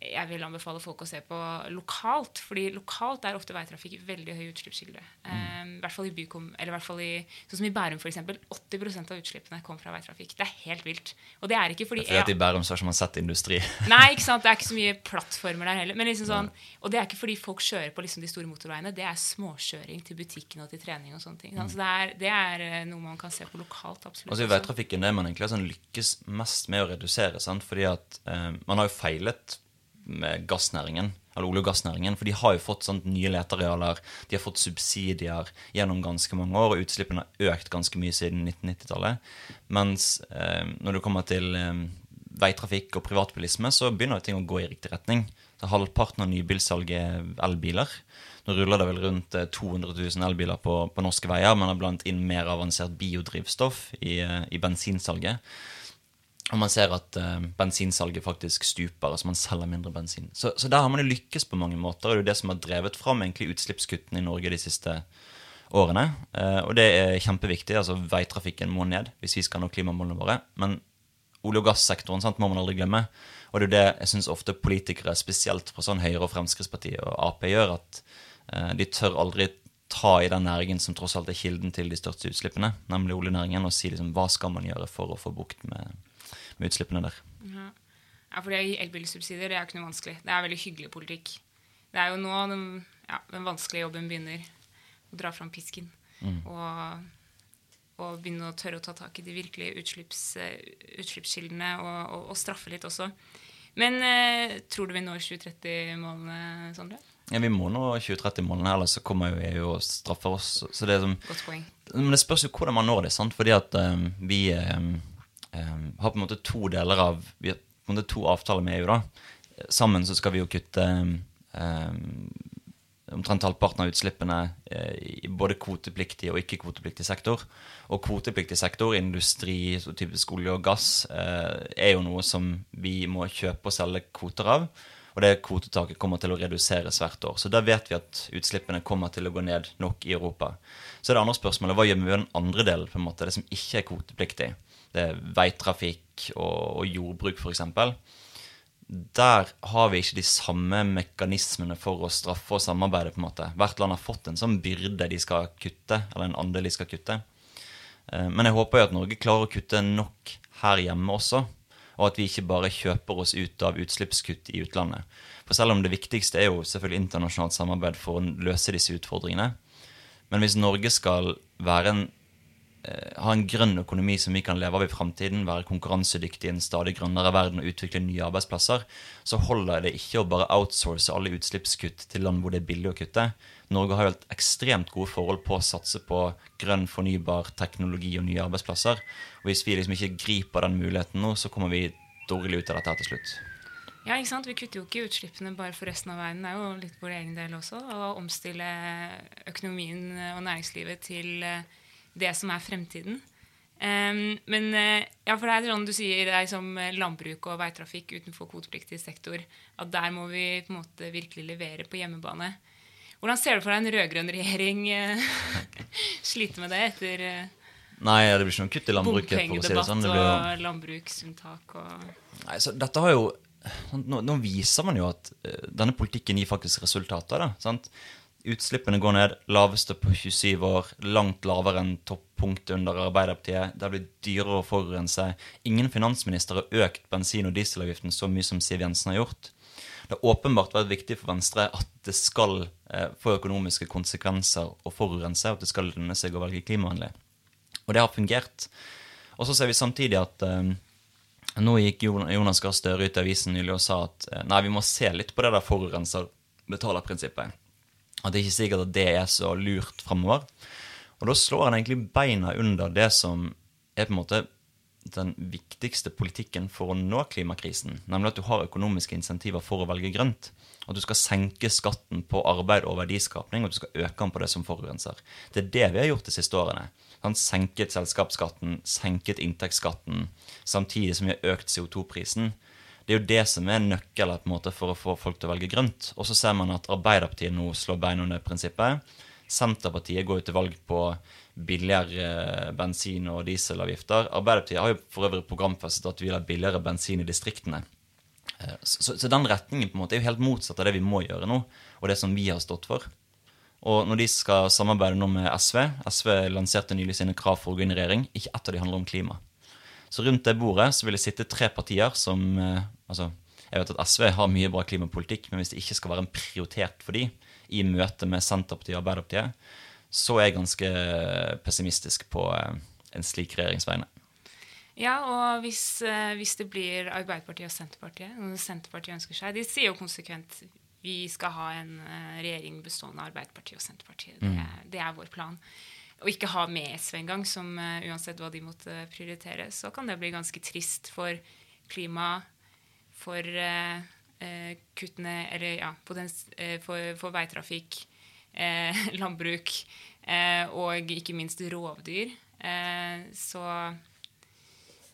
[0.00, 1.38] jeg vil anbefale folk å se på
[1.74, 2.40] lokalt.
[2.40, 5.02] fordi lokalt er ofte veitrafikk veldig høy utslippskilde.
[5.28, 7.10] Eh, I hvert fall i bykom, eller i hvert fall i,
[7.50, 8.16] sånn som i Bærum, f.eks.
[8.16, 10.32] 80% av utslippene kom fra veitrafikk.
[10.38, 11.12] Det er helt vilt.
[11.44, 13.60] Og det er ikke fordi Fordi at i Bærum så har ikke man sett industri.
[13.92, 14.46] Nei, ikke sant?
[14.46, 16.00] det er ikke så mye plattformer der heller.
[16.00, 18.96] Men liksom sånn, og det er ikke fordi folk kjører på liksom de store motorveiene.
[18.96, 21.56] Det er småkjøring til butikken og til trening og sånne ting.
[21.60, 21.68] Mm.
[21.68, 24.08] Så det er, det er eh, noe man kan se på lokalt.
[24.08, 24.32] absolutt.
[24.32, 27.42] Altså i veitrafikken det man egentlig har sånn lykkes mest med å redusere.
[27.42, 27.68] Sant?
[27.68, 29.60] Fordi at eh, man har jo feilet
[30.10, 32.16] med gassnæringen, eller olje- og gassnæringen.
[32.18, 36.58] For de har jo fått sånt nye letearealer, de har fått subsidier gjennom ganske mange
[36.58, 39.32] år, og utslippene har økt ganske mye siden 1990-tallet.
[39.68, 41.86] Mens eh, når det kommer til eh,
[42.40, 45.26] veitrafikk og privatbilisme, så begynner ting å gå i riktig retning.
[45.60, 47.90] Så halvparten av nybilsalget er elbiler.
[48.46, 51.54] Nå ruller det vel rundt eh, 200 000 elbiler på, på norske veier.
[51.54, 55.38] men har blant inn mer avansert biodrivstoff i, eh, i bensinsalget.
[56.50, 60.30] Og man ser at eh, bensinsalget faktisk stuper, altså man selger mindre bensin.
[60.34, 62.38] Så, så der har man jo lykkes på mange måter, og det er jo det
[62.40, 64.96] som har drevet fram egentlig utslippskuttene i Norge de siste
[65.70, 66.08] årene.
[66.34, 67.76] Eh, og det er kjempeviktig.
[67.78, 70.40] altså Veitrafikken må ned hvis vi skal nå klimamålene våre.
[70.58, 70.80] Men
[71.46, 73.04] olje- og gassektoren sant, må man aldri glemme.
[73.50, 77.00] Og det er jo det jeg syns ofte politikere, spesielt fra sånn Høyre og Fremskrittspartiet
[77.02, 78.02] og Ap, gjør, at
[78.52, 79.52] eh, de tør aldri
[79.90, 83.64] ta i den næringen som tross alt er kilden til de største utslippene, nemlig oljenæringen,
[83.66, 85.96] og si liksom hva skal man gjøre for å få bukt med,
[86.60, 87.16] med utslippene der.
[87.50, 87.68] Ja.
[88.30, 90.18] ja, for elbilsubsidier er ikke noe vanskelig.
[90.22, 91.32] Det er veldig hyggelig politikk.
[91.90, 92.66] Det er jo nå den,
[93.08, 94.44] ja, den vanskelige jobben begynner.
[95.10, 95.88] Å dra fram pisken.
[96.20, 97.06] Og,
[98.00, 100.58] og begynne å tørre å ta tak i de virkelige utslipps, eh,
[101.00, 103.08] utslippskildene og, og, og straffe litt også.
[103.80, 107.00] Men eh, tror du vi når 2030-målene, Sondre?
[107.30, 110.48] Ja, Vi må nå 2030-målene, ellers så kommer jo EU og straffer oss.
[110.74, 111.62] Så det er som, Godt poeng.
[111.94, 113.12] men det spørs jo hvordan man når det.
[113.14, 113.36] sant?
[113.38, 114.80] Fordi at um, vi eh,
[115.52, 118.62] eh, har på en måte to deler av Vi har på en måte to avtaler
[118.62, 118.86] med EU.
[118.86, 119.02] da.
[119.68, 121.92] Sammen så skal vi jo kutte eh,
[123.12, 124.38] omtrent halvparten av utslippene
[124.70, 127.42] eh, i både kvotepliktig og ikke-kvotepliktig sektor.
[127.90, 133.04] Og kvotepliktig sektor, industri, så typisk olje og gass, eh, er jo noe som vi
[133.10, 134.70] må kjøpe og selge kvoter av.
[135.10, 137.38] Og det kvotetaket kommer til å reduseres hvert år.
[137.42, 140.54] Så da vet vi at utslippene kommer til å gå ned nok i Europa.
[141.02, 143.34] Så det andre spørsmålet hva gjør vi med den andre delen, på en måte, det
[143.34, 144.52] som ikke er kvotepliktig?
[144.90, 147.62] Det er veitrafikk og, og jordbruk, f.eks
[148.90, 153.12] der har vi ikke de samme mekanismene for å straffe og samarbeide.
[153.14, 153.50] på en måte.
[153.54, 156.86] Hvert land har fått en sånn byrde de skal kutte, eller en andel de skal
[156.90, 157.22] kutte.
[158.12, 161.46] Eh, Men jeg håper jo at Norge klarer å kutte nok her hjemme også.
[162.00, 165.04] og at vi ikke bare kjøper oss ut av utslippskutt i utlandet.
[165.44, 169.54] For selv om det viktigste er jo selvfølgelig internasjonalt samarbeid for å løse disse utfordringene,
[170.30, 172.19] men hvis Norge skal være en Eh,
[172.80, 176.62] ha en grønn økonomi som vi kan leve av i framtiden, være konkurransedyktig i en
[176.64, 178.86] stadig grønnere verden og utvikle nye arbeidsplasser,
[179.24, 182.92] så holder det ikke å bare outsource alle utslippskutt til land hvor det er billig
[182.92, 183.26] å kutte.
[183.76, 186.22] Norge har jo et ekstremt gode forhold på å satse på
[186.62, 189.02] grønn, fornybar teknologi og nye arbeidsplasser.
[189.42, 191.90] Og hvis vi liksom ikke griper den muligheten nå, så kommer vi
[192.32, 193.34] dårlig ut av dette her til slutt.
[194.06, 194.48] Ja, ikke sant?
[194.48, 196.40] Vi kutter jo ikke utslippene bare for resten av verden.
[196.46, 197.76] Det er jo litt vår egen del også.
[197.76, 198.70] Å omstille
[199.52, 201.60] økonomien og næringslivet til uh,
[202.18, 203.20] det som er fremtiden.
[203.80, 207.60] Um, men uh, ja, for det er sånn du sier, det er som landbruk og
[207.62, 209.40] veitrafikk utenfor kvotepliktig sektor.
[209.80, 212.52] At der må vi på en måte virkelig levere på hjemmebane.
[213.20, 215.30] Hvordan ser du for deg en rød-grønn regjering uh,
[216.32, 217.56] slite med det etter uh,
[218.00, 219.36] Nei, det blir ikke noe kutt i landbruket.
[219.36, 220.04] for å si det sånn.
[220.04, 220.24] Det blir...
[220.24, 223.26] og landbruksunntak og Nei, så dette har jo
[223.92, 225.28] nå, nå, viser man jo at
[225.68, 227.42] denne politikken gir faktisk resultater.
[227.42, 227.90] da, sant?
[228.48, 233.74] Utslippene går ned, laveste på 27 år, langt lavere enn toppunktet under Arbeiderpartiet.
[233.76, 235.26] Det har blitt dyrere å forurense.
[235.68, 239.50] Ingen finansminister har økt bensin- og dieselavgiften så mye som Siv Jensen har gjort.
[240.08, 244.94] Det har åpenbart vært viktig for Venstre at det skal eh, få økonomiske konsekvenser å
[244.94, 247.12] forurense, og at det skal lønne seg å velge klimavennlig.
[247.84, 248.70] Og det har fungert.
[249.36, 250.72] Og så ser vi samtidig at eh,
[251.60, 254.72] nå gikk Jonas Gahr Støre ut i avisen nylig og sa at eh, nei, vi
[254.72, 256.30] må se litt på det der forurenser
[256.70, 257.59] betaler-prinsippet
[258.20, 260.46] at det er ikke sikkert at det er så lurt framover.
[261.20, 263.50] Og da slår han egentlig beina under det som
[263.96, 264.44] er på en måte
[265.08, 268.02] den viktigste politikken for å nå klimakrisen.
[268.10, 270.50] Nemlig at du har økonomiske insentiver for å velge grønt.
[270.88, 274.34] At du skal senke skatten på arbeid og verdiskapning, og at du skal øke den
[274.34, 275.20] på det som forurenser.
[275.54, 276.88] Det er det vi har gjort de siste årene.
[277.24, 280.28] Han senket selskapsskatten, senket inntektsskatten,
[280.64, 282.52] samtidig som vi har økt CO2-prisen.
[283.10, 286.12] Det er jo det som er nøkkelen for å få folk til å velge grønt.
[286.14, 289.02] Og så ser man at Arbeiderpartiet nå slår beina under prinsippet.
[289.50, 291.00] Senterpartiet går jo til valg på
[291.58, 294.30] billigere eh, bensin- og dieselavgifter.
[294.30, 297.82] Arbeiderpartiet har jo for øvrig programfestet at vi vil ha billigere bensin i distriktene.
[298.78, 301.02] Så, så, så, den retningen på en måte er jo helt motsatt av det vi
[301.02, 301.64] må gjøre nå,
[301.98, 303.10] og det som vi har stått for.
[303.90, 307.78] Og når de skal samarbeide nå med SV SV lanserte nylig sine krav for å
[307.78, 308.28] gå inn i regjering.
[308.38, 309.40] Ikke ett av de handler om klima.
[310.10, 313.30] Så rundt det bordet så vil det sitte tre partier som eh, altså,
[313.70, 316.32] Jeg vet at SV har mye bra klimapolitikk, men hvis det ikke skal være en
[316.34, 317.28] prioritet for de
[317.70, 319.68] i møte med Senterpartiet og Arbeiderpartiet,
[320.10, 320.88] så er jeg ganske
[321.62, 322.80] pessimistisk på eh,
[323.14, 324.08] en slik regjeringsvegne.
[324.98, 329.64] Ja, og hvis, eh, hvis, det blir Arbeiderpartiet og Senterpartiet og Senterpartiet ønsker seg, De
[329.64, 330.64] sier jo konsekvent
[331.00, 331.94] vi skal ha en
[332.42, 334.42] regjering bestående av Arbeiderpartiet og Senterpartiet.
[334.42, 334.90] Det, mm.
[334.92, 335.54] det er vår plan
[336.20, 340.10] og ikke ha med SV engang, som uh, uansett hva de måtte prioritere, så kan
[340.10, 341.38] det bli ganske trist for
[341.90, 342.42] klima,
[343.20, 344.00] for uh,
[344.44, 346.30] uh, kuttene Eller ja, den,
[346.84, 348.04] for, for, veitrafikk,
[349.20, 349.70] landbruk
[350.74, 352.32] og ikke minst rovdyr.
[353.30, 353.62] så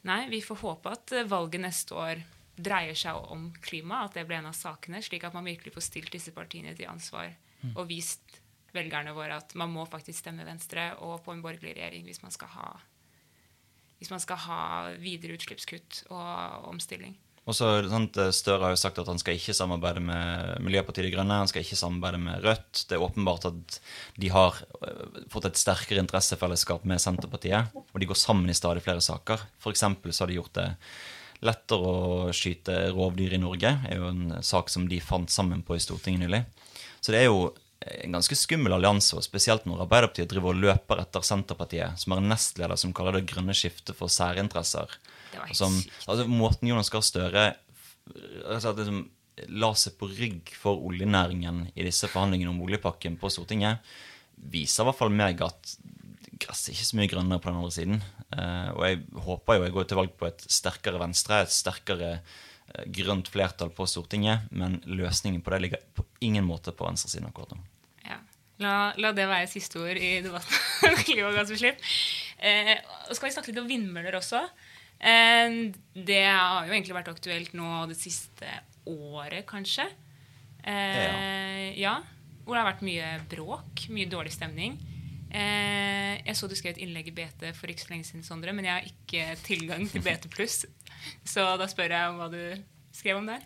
[0.08, 2.22] nei, vi får håpe at valget neste år
[2.56, 5.84] dreier seg om klima, at det blir en av sakene, slik at man virkelig får
[5.84, 7.28] stilt disse partiene til ansvar
[7.60, 7.74] mm.
[7.76, 8.40] og vist
[8.76, 12.34] velgerne våre at man må faktisk stemme Venstre og på en borgerlig regjering hvis man
[12.34, 12.72] skal ha,
[14.00, 14.62] hvis man skal ha
[15.00, 17.16] videre utslippskutt og omstilling.
[17.46, 21.12] Og så sant, Støre har jo sagt at han skal ikke samarbeide med Miljøpartiet De
[21.14, 21.36] Grønne.
[21.44, 22.80] Han skal ikke samarbeide med Rødt.
[22.90, 23.76] Det er åpenbart at
[24.18, 27.70] de har eh, fått et sterkere interessefellesskap med Senterpartiet.
[27.76, 29.46] Og de går sammen i stadig flere saker.
[29.62, 30.72] For så har de gjort det
[31.46, 33.76] lettere å skyte rovdyr i Norge.
[33.84, 36.42] Det er jo en sak som de fant sammen på i Stortinget nylig.
[36.98, 37.52] Så det er jo
[38.04, 42.22] en ganske skummel allianse, og spesielt når Arbeiderpartiet driver og løper etter Senterpartiet, som har
[42.22, 44.96] en nestleder som kaller det grønne skiftet for særinteresser.
[45.54, 45.74] Som,
[46.06, 47.50] altså, måten Jonas Gahr Støre
[48.46, 49.04] altså, liksom,
[49.52, 53.84] la seg på rygg for oljenæringen i disse forhandlingene om oljepakken på Stortinget,
[54.36, 55.76] viser i hvert fall meg at
[56.40, 58.02] gresset er ikke så mye grønnere på den andre siden.
[58.32, 62.10] Uh, og jeg håper jo jeg går til valg på et sterkere Venstre, et sterkere
[62.18, 67.28] uh, grønt flertall på Stortinget, men løsningen på det ligger på ingen måte på venstresiden
[67.30, 67.62] akkurat nå.
[68.62, 70.56] La, la, det være siste ord i debatten
[70.88, 71.82] om klimagassutslipp.
[72.40, 72.72] Eh,
[73.12, 74.40] skal vi snakke litt om vindmøller også.
[74.96, 75.60] Eh,
[75.92, 78.48] det har jo egentlig vært aktuelt nå det siste
[78.88, 79.88] året, kanskje.
[80.66, 81.98] Eh, ja.
[82.46, 84.78] Hvor det har vært mye bråk, mye dårlig stemning.
[85.26, 88.54] Eh, jeg så du skrev et innlegg i BT for ikke så lenge siden, Sondre,
[88.56, 90.62] men jeg har ikke tilgang til BT pluss.
[91.32, 92.40] Så da spør jeg om hva du
[92.94, 93.42] skrev om der.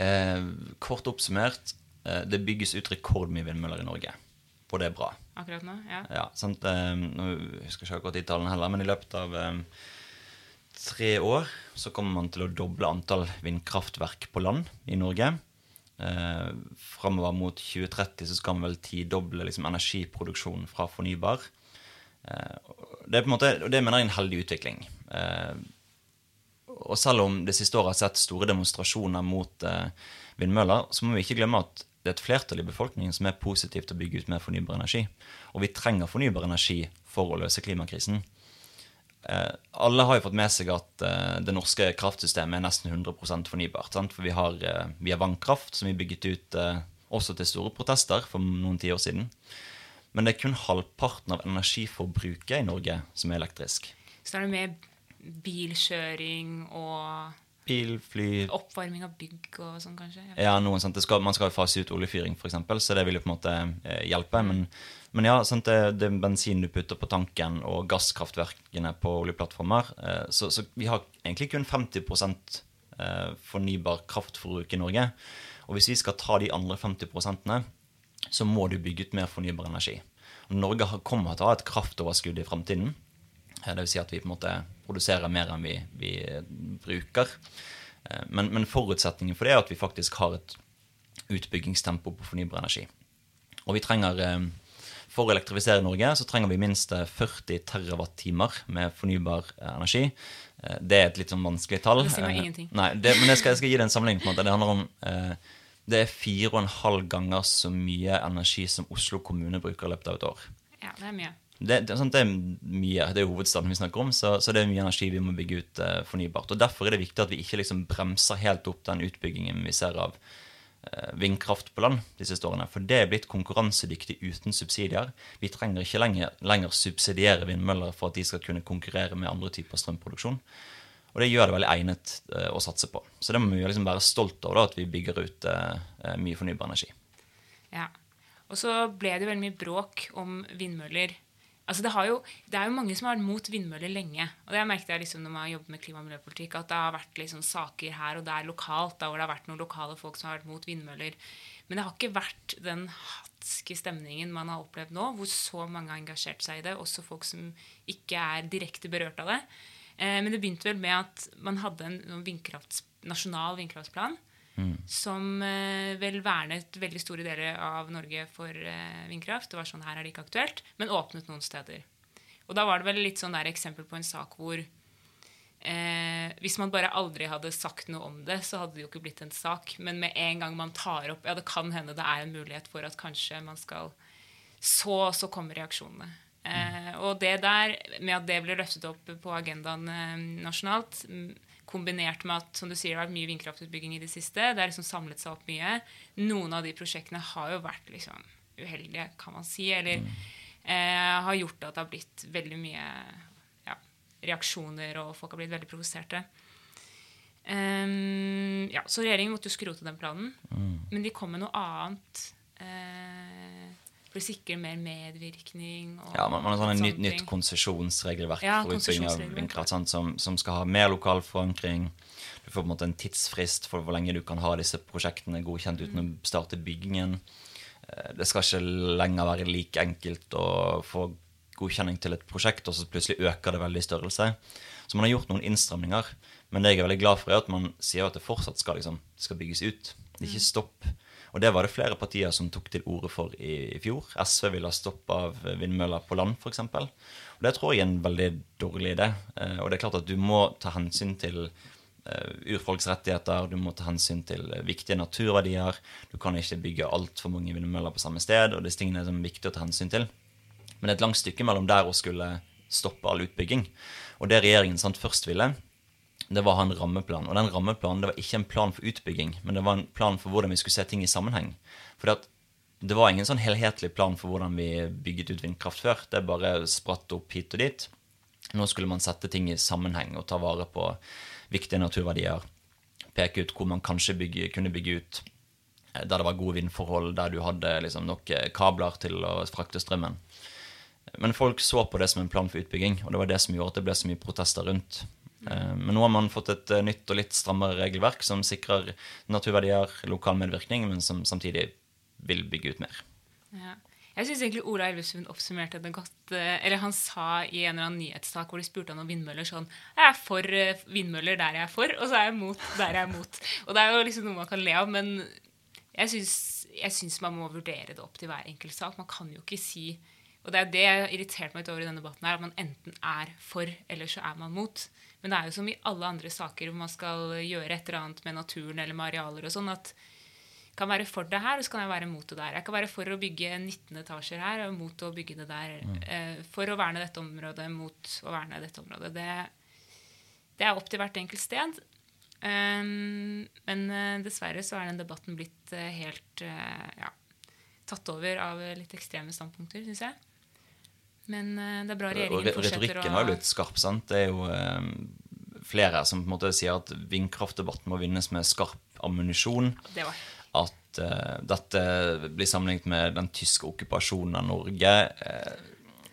[0.00, 0.46] Eh,
[0.80, 4.14] kort oppsummert det bygges ut rekordmye vindmøller i Norge.
[4.72, 5.12] Og det er bra.
[5.38, 6.00] Akkurat nå, ja.
[6.10, 6.64] ja sant?
[6.66, 7.28] Eh, nå
[7.66, 9.36] husker jeg ikke akkurat de tallene heller, men i løpet av
[10.82, 15.28] tre år så kommer man til å doble antall vindkraftverk på land i Norge.
[16.02, 16.48] Eh,
[16.96, 21.44] Framover mot 2030 så skal man vel tidoble liksom, energiproduksjonen fra fornybar.
[22.24, 22.74] Eh,
[23.06, 24.82] det er på en måte, og det mener jeg er en heldig utvikling.
[25.20, 25.54] Eh,
[26.72, 29.88] og selv om det siste året har sett store demonstrasjoner mot eh,
[30.40, 33.38] vindmøller, så må vi ikke glemme at det er et flertall i befolkningen som er
[33.38, 35.04] positivt til å bygge ut mer fornybar energi.
[35.54, 38.22] Og vi trenger fornybar energi for å løse klimakrisen.
[39.22, 39.50] Eh,
[39.86, 43.94] alle har jo fått med seg at eh, det norske kraftsystemet er nesten 100 fornybart.
[43.94, 44.14] Sant?
[44.16, 46.82] For vi har, eh, vi har, vannkraft, som vi bygget ut eh,
[47.14, 49.28] også til store protester for noen tiår siden.
[50.12, 53.92] Men det er kun halvparten av energiforbruket i Norge som er elektrisk.
[54.26, 54.90] Så er det med
[55.46, 60.24] bilkjøring og Bil, fly oppvarming av bygg og sånn, kanskje?
[60.34, 60.82] Ja, noen?
[60.82, 63.52] Skal, Man skal fase ut oljefyring, f.eks., så det vil jo på en måte
[63.86, 64.42] eh, hjelpe.
[64.46, 64.64] Men,
[65.14, 65.68] men ja, sant?
[65.70, 69.92] Det, det bensin du putter på tanken, og gasskraftverkene på oljeplattformer.
[70.02, 75.06] Eh, så, så, vi har egentlig kun 50 eh, fornybar kraftforbruk i Norge.
[75.68, 77.62] Og hvis vi skal ta de andre 50%
[78.30, 80.00] så må du bygge ut mer fornybar energi.
[80.52, 82.92] Norge kommer til å ha et kraftoverskudd i framtiden.
[83.64, 86.16] Det vil si at vi på en måte produserer mer enn vi, vi
[86.82, 87.30] bruker.
[88.10, 90.56] Eh, men, men, forutsetningen for det er at vi faktisk har et
[91.32, 92.86] utbyggingstempo på fornybar energi.
[93.66, 94.50] Og vi trenger, eh,
[95.12, 100.06] For å elektrifisere Norge så trenger vi minst 40 TWh med fornybar energi.
[100.64, 102.00] Eh, det er et litt sånn vanskelig tall.
[102.06, 102.70] Det sier meg ingenting.
[102.72, 104.22] Nei, det, men jeg skal, jeg skal, gi det en sammenligning.
[104.24, 104.46] på en måte.
[104.48, 104.88] Det handler om
[105.84, 109.92] det er fire og en halv ganger så mye energi som Oslo kommune bruker i
[109.92, 110.48] løpet av et år.
[110.80, 111.34] Ja, det er mye.
[111.62, 114.62] Det, det, det, er mye, det er jo hovedstaden vi snakker om, så, så, det
[114.62, 116.50] er mye energi vi må bygge ut uh, fornybart.
[116.50, 119.74] og Derfor er det viktig at vi ikke liksom bremser helt opp den utbyggingen vi
[119.76, 122.66] ser av uh, vindkraft på land de siste årene.
[122.72, 125.14] For det er blitt konkurransedyktig uten subsidier.
[125.42, 129.52] Vi trenger ikke lenger, lenger subsidiere vindmøller for at de skal kunne konkurrere med andre
[129.54, 130.40] typer strømproduksjon.
[131.12, 133.04] Og det gjør det veldig egnet uh, å satse på.
[133.20, 135.50] Så det må vi liksom være stolt av, da, at vi bygger ut
[136.18, 136.88] mye fornybar energi.
[137.72, 137.86] Ja.
[138.52, 141.14] Og så ble det veldig mye bråk om vindmøller
[141.70, 142.16] Altså det, jo,
[142.50, 144.24] det, er jo mange som har vært mot vindmøller lenge.
[144.48, 146.78] og det merket jeg liksom når man har jobbet med klima- og miljøpolitikk, at det
[146.80, 149.94] har vært liksom saker her og der lokalt da, hvor det har vært noen lokale
[150.00, 151.14] folk som har vært mot vindmøller.
[151.68, 155.94] Men det har ikke vært den hatske stemningen man har opplevd nå, hvor så mange
[155.94, 157.52] har engasjert seg i det, også folk som
[157.90, 159.38] ikke er direkte berørt av det.
[160.02, 164.18] Eh, men det begynte vel med at man hadde en vindkrafts, nasjonal vindkraftsplan
[164.56, 164.76] Mm.
[164.88, 169.50] Som eh, vel vernet veldig store deler av Norge for eh, vindkraft.
[169.50, 171.84] Det var sånn her er det ikke aktuelt, men åpnet noen steder.
[172.48, 176.58] Og da var det vel litt sånn der eksempel på en sak hvor eh, hvis
[176.60, 179.32] man bare aldri hadde sagt noe om det, så hadde det jo ikke blitt en
[179.34, 179.76] sak.
[179.80, 182.68] Men med en gang man tar opp Ja, det kan hende det er en mulighet
[182.72, 183.94] for at kanskje man skal
[184.60, 186.10] Så, så kommer reaksjonene.
[186.42, 191.04] Eh, og det der, med at det ble løftet opp på agendaen eh, nasjonalt
[191.72, 194.52] kombinert med at som du sier, det har vært mye vindkraftutbygging i det siste.
[194.52, 195.78] Det har liksom samlet seg opp mye.
[196.20, 198.28] Noen av de prosjektene har jo vært liksom
[198.60, 199.70] uheldige, kan man si.
[199.74, 200.12] Eller mm.
[200.64, 202.86] eh, har gjort at det har blitt veldig mye
[203.68, 203.78] ja,
[204.28, 206.22] reaksjoner, og folk har blitt veldig provoserte.
[207.42, 210.30] Um, ja, så regjeringen måtte jo skrote den planen.
[210.52, 210.76] Mm.
[210.92, 212.28] Men de kom med noe annet.
[214.12, 215.94] For å sikre mer medvirkning.
[216.12, 220.10] Ja, man, man har sånn et nytt, nytt konsesjonsregelverk ja, for utbygging av vindkraft som,
[220.20, 221.86] som, skal ha mer lokal forankring.
[222.44, 225.40] Du får på en måte en tidsfrist for hvor lenge du kan ha disse prosjektene
[225.46, 226.12] godkjent uten mm.
[226.20, 227.16] å starte byggingen.
[227.88, 228.60] Eh, det skal ikke
[229.00, 230.46] lenger være like enkelt å
[230.84, 231.08] få
[231.56, 234.28] godkjenning til et prosjekt, og så plutselig øker det veldig i størrelse.
[234.86, 236.12] Så man har gjort noen innstramninger.
[236.52, 238.76] Men det jeg er veldig glad for, er at man sier at det fortsatt skal,
[238.76, 239.94] liksom, skal bygges ut.
[240.18, 240.50] Det er ikke mm.
[240.52, 240.90] stopp.
[241.32, 244.04] Og det var det flere partier som tok til orde for i, i fjor.
[244.20, 246.60] SV ville ha stopp av vindmøller på land, f.eks.
[246.62, 248.28] Og det tror jeg er en veldig
[248.60, 249.08] dårlig idé.
[249.40, 253.56] Eh, og det er klart at du må ta hensyn til uh, urfolks rettigheter, du
[253.56, 255.80] må ta hensyn til viktige naturverdier.
[256.12, 259.24] Du kan ikke bygge altfor mange vindmøller på samme sted, og disse tingene er viktige
[259.30, 260.08] viktig å ta hensyn til.
[260.78, 262.34] Men det er et langt stykke mellom der å skulle
[262.72, 263.64] stoppe all utbygging.
[264.20, 265.52] Og det regjeringen sant, først ville,
[266.34, 267.28] det var å ha en rammeplan.
[267.28, 270.18] Og den rammeplanen det var ikke en plan for utbygging, men det var en plan
[270.20, 271.54] for hvordan vi skulle se ting i sammenheng.
[272.00, 272.12] For
[272.82, 276.06] det var ingen sånn helhetlig plan for hvordan vi bygget ut vindkraft før.
[276.10, 277.88] Det bare spratt opp hit og dit.
[278.58, 280.88] Nå skulle man sette ting i sammenheng og ta vare på
[281.52, 282.42] viktige naturverdier.
[283.14, 285.22] Peke ut hvor man kanskje bygge, kunne bygge ut
[285.94, 289.34] eh, der det var gode vindforhold, der du hadde liksom nok eh, kabler til å
[289.52, 290.16] frakte strømmen.
[291.20, 293.54] Men folk så på det som en plan for utbygging, og det var det som
[293.54, 295.02] gjorde at det ble så mye protester rundt.
[295.50, 298.92] Eh, men nå har man fått et eh, nytt og litt strammere regelverk som sikrer
[299.32, 301.70] naturverdier, lokal medvirkning, men som samtidig
[302.22, 303.00] vil bygge ut mer.
[303.58, 303.74] Ja.
[304.12, 306.32] Jeg syns egentlig Ola Elvestuen oppsummerte det godt.
[306.36, 309.46] eh, Eller han sa i en eller annen nyhetssak hvor de spurte han om vindmøller
[309.48, 309.64] sånn
[309.96, 310.48] Jeg er for
[310.92, 313.40] vindmøller der jeg er for, og så er jeg mot der jeg er mot.
[313.66, 315.14] Og det er jo liksom noe man kan le av, men
[315.96, 319.00] jeg syns, man må vurdere det opp til hver enkelt sak.
[319.00, 319.98] Man kan jo ikke si
[320.44, 322.42] Og det er det jeg har irritert meg litt over i denne debatten, her, at
[322.42, 324.88] man enten er for, eller så er man mot.
[325.22, 328.00] Men det er jo som i alle andre saker hvor man skal gjøre et eller
[328.00, 329.92] annet med naturen eller med arealer og sånn, at
[330.74, 332.54] kan være for det her, og så kan jeg være mot det der.
[332.56, 335.74] Jeg kan være for å bygge 19 etasjer her og mot å bygge det der.
[335.84, 336.44] Mm.
[336.48, 339.10] for å verne dette området, mot å verne dette området.
[339.12, 339.26] Det,
[340.56, 341.82] det er opp til hvert enkelt sted.
[342.42, 347.12] Um, men eh, dessverre så er den debatten blitt eh, helt eh, ja,
[347.86, 350.31] tatt over av litt ekstreme standpunkter, syns jeg.
[351.30, 353.76] Men eh, det er bra regjeringen fortsetter fortsetter retorikken å var jo litt skarp.
[353.80, 354.06] sant?
[354.10, 354.86] Det er jo eh,
[355.72, 359.74] flere som på en måte sier at vindkraftdebatten må vinnes med skarp ammunisjon.
[359.94, 360.16] Det var
[360.62, 361.82] At uh, dette
[362.28, 364.90] blir sammenlignet med den tyske okkupasjonen av Norge.
[365.26, 365.70] eh,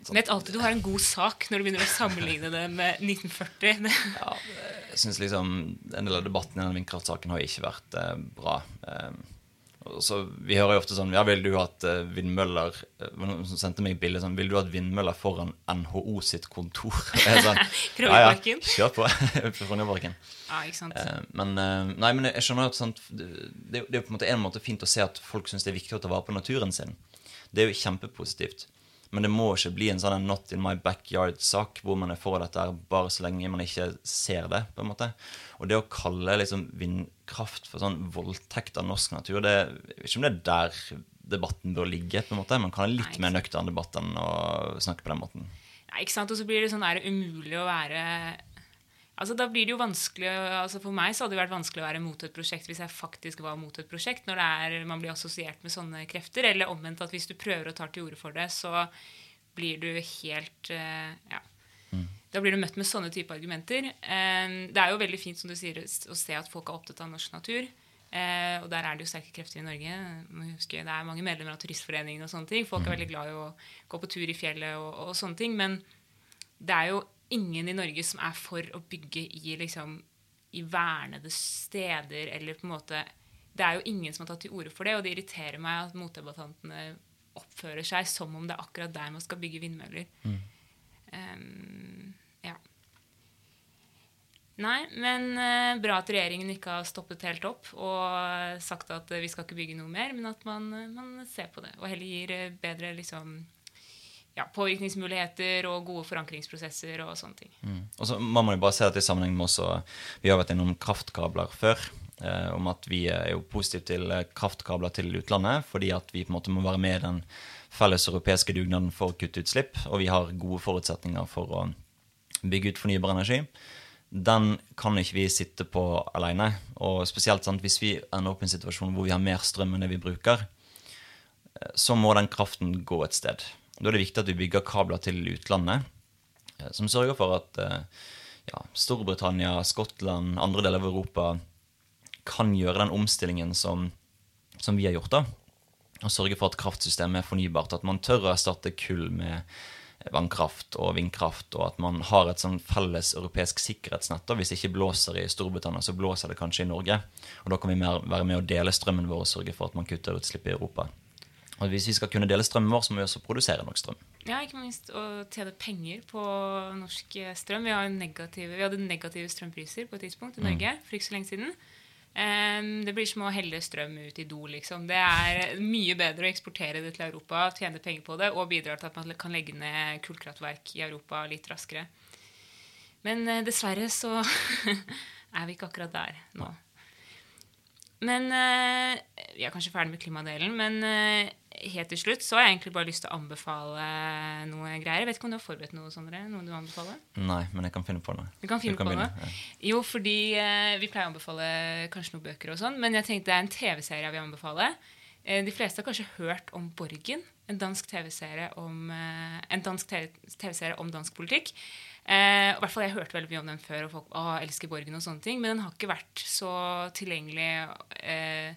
[0.09, 3.89] Vet alltid du har en god sak når du begynner å sammenligne det med 1940.
[4.23, 4.37] Ja,
[4.89, 5.51] jeg synes liksom
[5.93, 8.61] En del av debatten i den vindkraftsaken har ikke vært eh, bra.
[8.87, 9.19] Og
[10.03, 13.83] så, vi hører jo ofte sånn Ja, vil du at eh, vindmøller eh, Noen sendte
[13.85, 16.95] meg bilde sånn Vil du at vindmøller foran NHO sitt kontor?
[17.45, 17.61] sånn,
[18.03, 19.07] ja, ja, kjør på.
[19.61, 20.17] Frognerparken.
[20.49, 20.97] ja, ikke sant?
[20.99, 21.55] Eh, Men,
[21.95, 24.83] nei, men jeg skjønner at sant, det, det er på en måte en måte fint
[24.83, 26.97] å se at folk syns det er viktig å ta vare på naturen sin.
[27.55, 28.67] Det er jo kjempepositivt.
[29.09, 32.37] Men det må ikke bli en sånn not in my backyard-sak hvor man er for
[32.41, 34.65] dette bare så lenge man ikke ser det.
[34.75, 35.07] på en måte.
[35.57, 40.11] Og det å kalle liksom vindkraft for sånn voldtekt av norsk natur, det, jeg vet
[40.11, 42.21] ikke om det er der debatten bør ligge.
[42.21, 42.61] på en måte.
[42.61, 44.29] Man kan ha litt Nei, mer nøktern debatt enn å
[44.81, 45.49] snakke på den måten.
[45.89, 46.29] Nei, ikke sant?
[46.29, 48.01] Og så blir det sånn der umulig å være
[49.19, 51.87] Altså Da blir det jo vanskelig altså For meg så hadde det vært vanskelig å
[51.87, 55.01] være mot et prosjekt hvis jeg faktisk var mot et prosjekt, når det er, man
[55.01, 56.47] blir assosiert med sånne krefter.
[56.47, 58.85] Eller omvendt at hvis du prøver å ta til orde for det, så
[59.57, 61.43] blir du helt eh, Ja.
[62.29, 63.87] Da blir du møtt med sånne type argumenter.
[63.89, 67.01] Eh, det er jo veldig fint som du sier, å se at folk er opptatt
[67.01, 67.65] av norsk natur.
[68.09, 69.95] Uh, og der er det jo sterke krefter i Norge.
[70.33, 72.25] Må huske, det er mange medlemmer av Turistforeningen.
[72.25, 72.65] og sånne ting.
[72.65, 73.51] Folk er veldig glad i å
[73.89, 75.53] gå på tur i fjellet og, og sånne ting.
[75.57, 75.77] Men
[76.57, 77.03] det er jo
[77.35, 79.97] ingen i Norge som er for å bygge i, liksom,
[80.57, 83.03] i vernede steder eller på en måte
[83.53, 85.89] Det er jo ingen som har tatt til orde for det, og det irriterer meg
[85.89, 86.83] at motdebattantene
[87.39, 90.05] oppfører seg som om det er akkurat der man skal bygge vindmøller.
[91.11, 92.13] Um,
[92.45, 92.55] ja.
[94.59, 99.21] Nei, men eh, bra at regjeringen ikke har stoppet helt opp og sagt at eh,
[99.23, 101.87] vi skal ikke bygge noe mer, men at man, eh, man ser på det og
[101.87, 103.37] heller gir bedre liksom,
[104.37, 107.55] ja, påvirkningsmuligheter og gode forankringsprosesser og sånne ting.
[107.63, 107.81] Mm.
[107.97, 109.81] Og så må man jo bare se at i sammenheng med også
[110.23, 111.81] Vi har vært innom kraftkabler før.
[112.21, 116.25] Eh, om at vi er jo positive til eh, kraftkabler til utlandet fordi at vi
[116.25, 117.21] på en måte må være med i den
[117.71, 119.79] felles europeiske dugnaden for å kutte utslipp.
[119.87, 121.67] Og vi har gode forutsetninger for å
[122.43, 123.43] bygge ut fornybar energi.
[124.09, 125.83] Den kan ikke vi sitte på
[126.17, 126.51] alene.
[126.81, 129.77] Og spesielt sant, hvis vi ender opp i en situasjon hvor vi har mer strøm
[129.77, 133.47] enn det vi bruker, eh, så må den kraften gå et sted.
[133.79, 135.87] Da er det viktig at vi bygger kabler til utlandet
[136.59, 138.05] eh, som sørger for at eh,
[138.51, 141.31] ja, Storbritannia, Skottland, andre deler av Europa
[142.29, 143.89] kan gjøre den omstillingen som,
[144.57, 145.11] som vi har gjort.
[145.11, 145.23] da,
[146.03, 147.73] Og sørge for at kraftsystemet er fornybart.
[147.73, 149.47] At man tør å erstatte kull med
[150.13, 154.25] vannkraft og vindkraft, og at man har et sånn felles europeisk sikkerhetsnett.
[154.27, 157.01] da, Hvis det ikke blåser i Storbritannia, så blåser det kanskje i Norge.
[157.43, 159.75] Og da kan vi mer, være med å dele strømmen vår og sørge for at
[159.75, 160.87] man kutter utslipp i Europa.
[161.59, 163.97] Og hvis vi skal kunne dele strømmen vår, så må vi også produsere nok strøm.
[164.27, 166.23] Ja, ikke minst å tjene penger på
[166.79, 167.67] norsk eh, strøm.
[167.67, 171.17] Vi, har negative, vi hadde negative strømpriser på et tidspunkt i Norge for ikke så
[171.17, 171.53] lenge siden.
[172.09, 174.87] Um, det blir som å helle strøm ut i do, liksom.
[174.89, 178.79] Det er mye bedre å eksportere det til Europa, tjene penger på det, og bidra
[178.79, 181.85] til at man kan legge ned kullkraftverk i Europa litt raskere.
[183.05, 184.17] Men eh, dessverre så
[185.37, 186.49] er vi ikke akkurat der nå.
[188.05, 188.99] Men eh,
[189.35, 191.31] Vi er kanskje ferdig med klimadelen, men eh,
[191.73, 193.87] helt til slutt så har jeg egentlig bare lyst til å anbefale
[194.47, 195.01] noe greier.
[195.03, 196.21] Jeg vet ikke om du har forberedt noe, Sondre?
[196.31, 196.99] Noe du anbefaler?
[197.19, 198.27] Nei, men jeg kan finne på noe.
[198.39, 199.27] Du kan finne på begynne, noe.
[199.27, 199.33] ja.
[199.71, 201.49] Jo, fordi eh, vi pleier å anbefale
[201.91, 204.71] kanskje noen bøker og sånn, men jeg tenkte det er en TV-serie jeg vil anbefale.
[205.25, 210.77] Eh, de fleste har kanskje hørt om Borgen, en dansk TV-serie om, eh, dansk TV-serie
[210.79, 211.53] om dansk politikk.
[212.05, 214.67] Eh, i hvert fall Jeg hørte veldig mye om den før, og folk å, elsker
[214.67, 217.69] Borgen og sånne ting, men den har ikke vært så tilgjengelig
[218.01, 218.53] eh,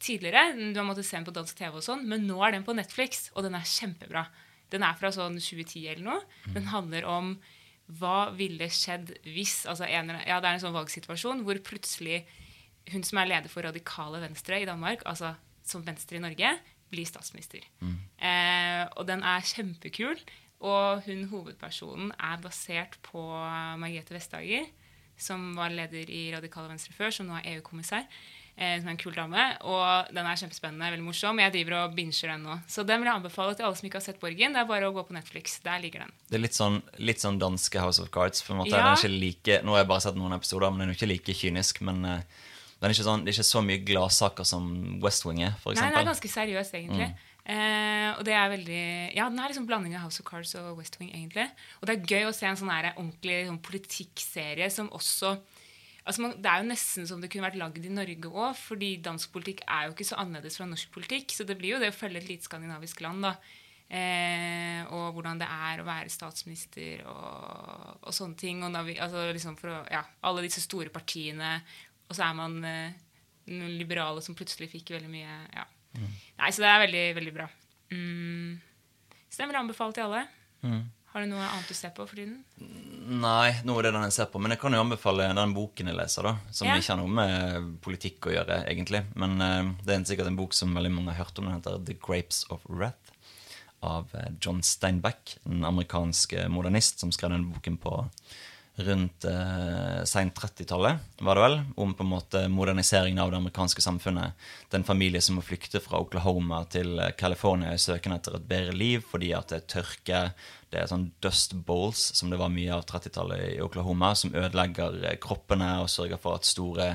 [0.00, 0.72] tidligere.
[0.72, 2.74] Du har måttet se den på dansk TV og sånn, men nå er den på
[2.74, 4.26] Netflix, og den er kjempebra.
[4.70, 6.20] Den er fra sånn 2010 eller noe.
[6.54, 7.34] Den handler om
[7.98, 12.22] hva ville skjedd hvis altså en, ja, Det er en sånn valgsituasjon hvor plutselig
[12.92, 15.34] hun som er leder for radikale Venstre i Danmark, altså
[15.70, 16.52] som Venstre i Norge,
[16.90, 17.64] bli statsminister.
[17.80, 20.18] Eh, og den er kjempekul.
[20.60, 23.22] Og hun hovedpersonen er basert på
[23.80, 24.66] Margrethe Vestager,
[25.20, 28.04] som var leder i Radikale Venstre før, som nå er EU-kommissær.
[28.60, 29.44] Eh, som er en kul dame.
[29.64, 31.40] Og den er kjempespennende, veldig morsom.
[31.40, 32.58] Jeg driver og binger den nå.
[32.68, 34.56] Så den vil jeg anbefale til alle som ikke har sett Borgen.
[34.56, 35.56] Det er bare å gå på Netflix.
[35.64, 36.12] Der ligger den.
[36.28, 38.44] Det er litt sånn, litt sånn danske House of Cards.
[38.44, 38.74] på en måte.
[38.74, 38.82] Ja.
[38.82, 41.08] Den er ikke like, nå har jeg bare sett noen episoder, men den er ikke
[41.08, 41.80] like kynisk.
[41.88, 42.40] Men eh,
[42.88, 44.70] er ikke sånn, det er ikke så mye gladsaker som
[45.04, 47.10] West Wing er, for Nei, den er ganske seriøs, egentlig.
[47.50, 48.82] Eh, og det er veldig
[49.16, 51.48] Ja, den er liksom blanding av House of Cards og West Wing, egentlig.
[51.80, 55.38] Og det er gøy å se en sånn her ordentlig sånn politikkserie som også
[56.08, 58.94] Altså man, Det er jo nesten som det kunne vært lagd i Norge òg, fordi
[59.04, 61.34] dansk politikk er jo ikke så annerledes fra norsk politikk.
[61.36, 63.34] Så det blir jo det å følge et lite skandinavisk land, da.
[63.90, 68.64] Eh, og hvordan det er å være statsminister og, og sånne ting.
[68.64, 71.58] Og navi, altså liksom for å, ja, alle disse store partiene.
[72.10, 72.92] Og så er man eh,
[73.50, 75.66] noen liberale som plutselig fikk veldig mye ja.
[75.94, 77.46] Nei, så det er veldig, veldig bra.
[77.90, 78.60] Mm.
[79.30, 80.20] Så den vil jeg anbefale til alle.
[80.62, 80.82] Mm.
[81.10, 82.36] Har du noe annet du ser på for tiden?
[83.20, 84.38] Nei, noe av det den jeg ser på.
[84.42, 86.36] Men jeg kan jo anbefale den boken jeg leser, da.
[86.54, 86.76] Som Ja.
[86.78, 89.02] ikke har noe med politikk å gjøre, egentlig.
[89.18, 91.50] Men eh, det er sikkert en bok som veldig mange har hørt om.
[91.50, 93.10] Den heter The Grapes of Wrath
[93.82, 97.96] av eh, John Steinbeck, en amerikansk modernist som skrev den boken på
[98.76, 103.82] rundt eh, seint 30-tallet, var det vel, om på en måte moderniseringen av det amerikanske
[103.84, 104.36] samfunnet.
[104.68, 108.38] Det er en familie som må flykte fra Oklahoma til eh, California i søken etter
[108.38, 110.22] et bedre liv fordi at det er tørke,
[110.70, 115.02] det er sånn dust bowls, som det var mye av 30-tallet i Oklahoma, som ødelegger
[115.04, 116.94] eh, kroppene og sørger for at store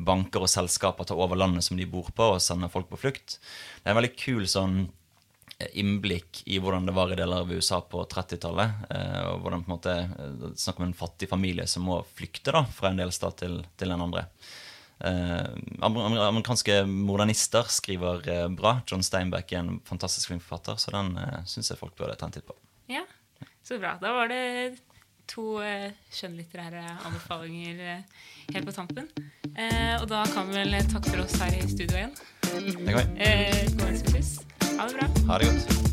[0.00, 3.36] banker og selskaper tar over landet som de bor på, og sender folk på flukt.
[3.80, 4.80] Det er en veldig kul sånn
[5.80, 8.70] innblikk i hvordan det var i deler av USA på 30-tallet.
[8.90, 12.52] eh, Og hvordan på en måte eh, Snakk om en fattig familie som må flykte
[12.56, 14.24] da fra en delstat til, til en andre.
[15.00, 15.46] Eh,
[15.80, 18.80] amer- amer- amerikanske modernister skriver eh, bra.
[18.86, 22.26] John Steinbeck er en fantastisk flink forfatter, så den uh, syns jeg folk burde ta
[22.28, 22.56] en titt på.
[22.92, 23.06] Ja,
[23.64, 23.94] så bra.
[24.02, 24.76] Da var det
[25.30, 29.08] to eh, skjønnlitterære anbefalinger eh, helt på tampen.
[29.54, 32.16] Eh, og da kan vi vel takke for oss her i studio igjen.
[32.50, 33.12] Det går.
[33.16, 35.06] Eh, Ha det bra.
[35.28, 35.89] Ha det godt.